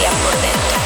[0.00, 0.79] vacía por dentro.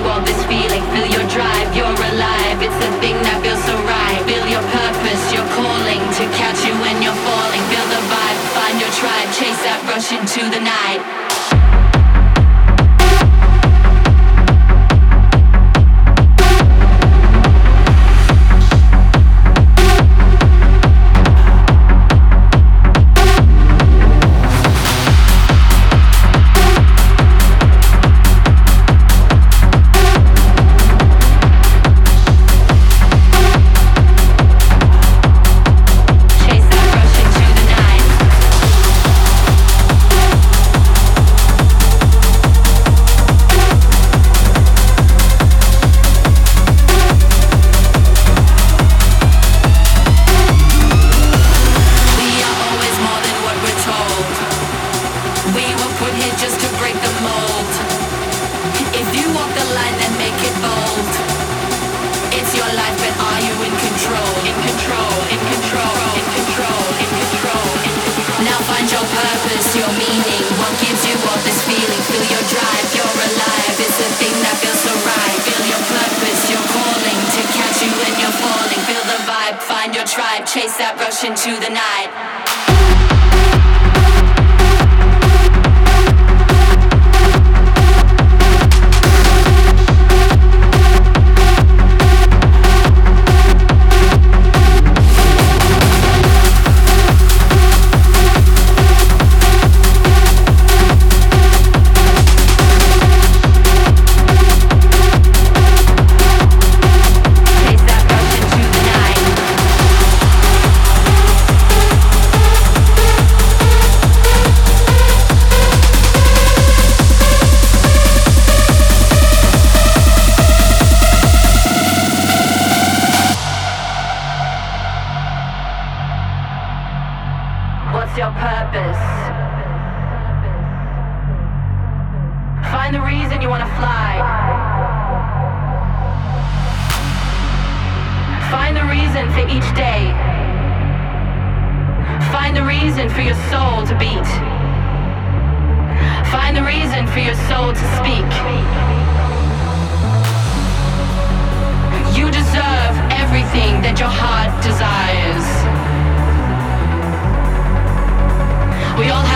[0.00, 0.39] involved in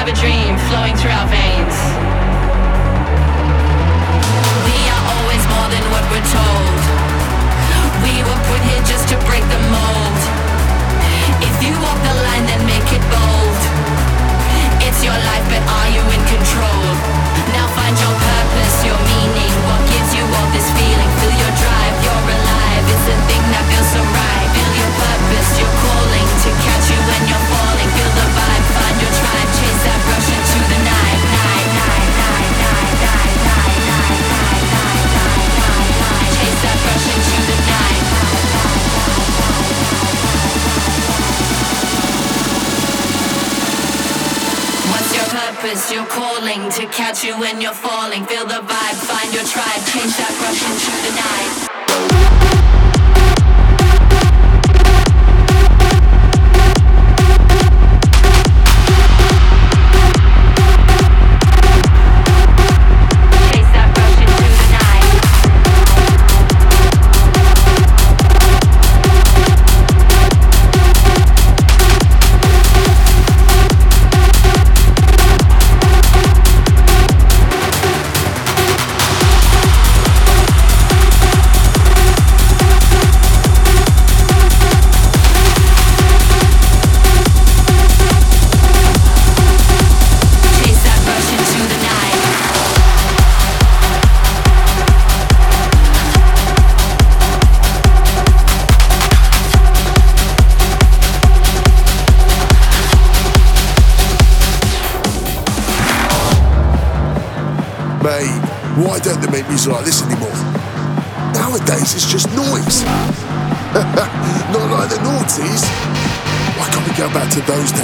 [0.05, 1.77] have a dream flowing through our veins.
[4.69, 6.81] We are always more than what we're told.
[8.05, 10.21] We were put here just to break the mold.
[11.41, 13.61] If you walk the line, then make it bold.
[14.85, 16.85] It's your life, but are you in control?
[17.57, 19.53] Now find your purpose, your meaning.
[19.65, 21.11] What gives you all this feeling?
[21.17, 22.85] Feel your drive, you're alive.
[22.93, 24.44] It's the thing that feels so right.
[51.15, 51.74] Like
[117.47, 117.84] those days,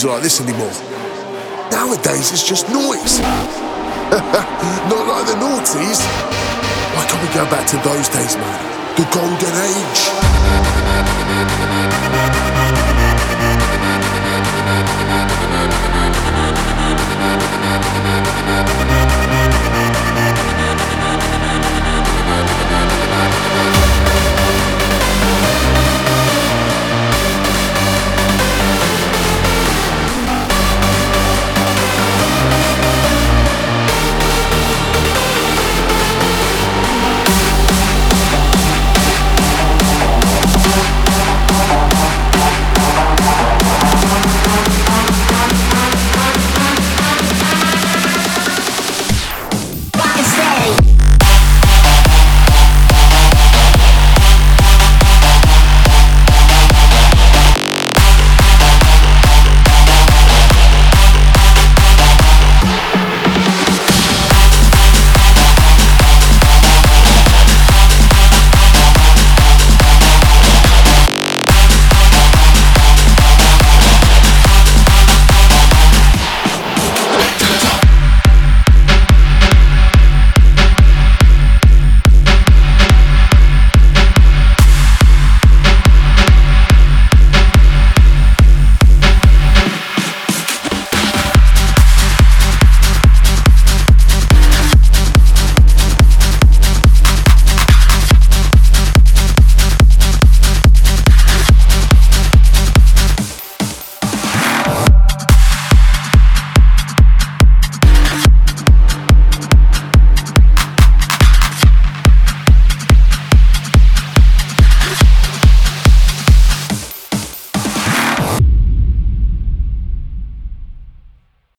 [0.00, 0.72] music like this anymore.
[1.70, 3.18] Nowadays it's just noise.
[4.88, 6.00] Not like the noughties.
[6.94, 8.96] Why can't we go back to those days, man?
[8.96, 10.10] The golden age.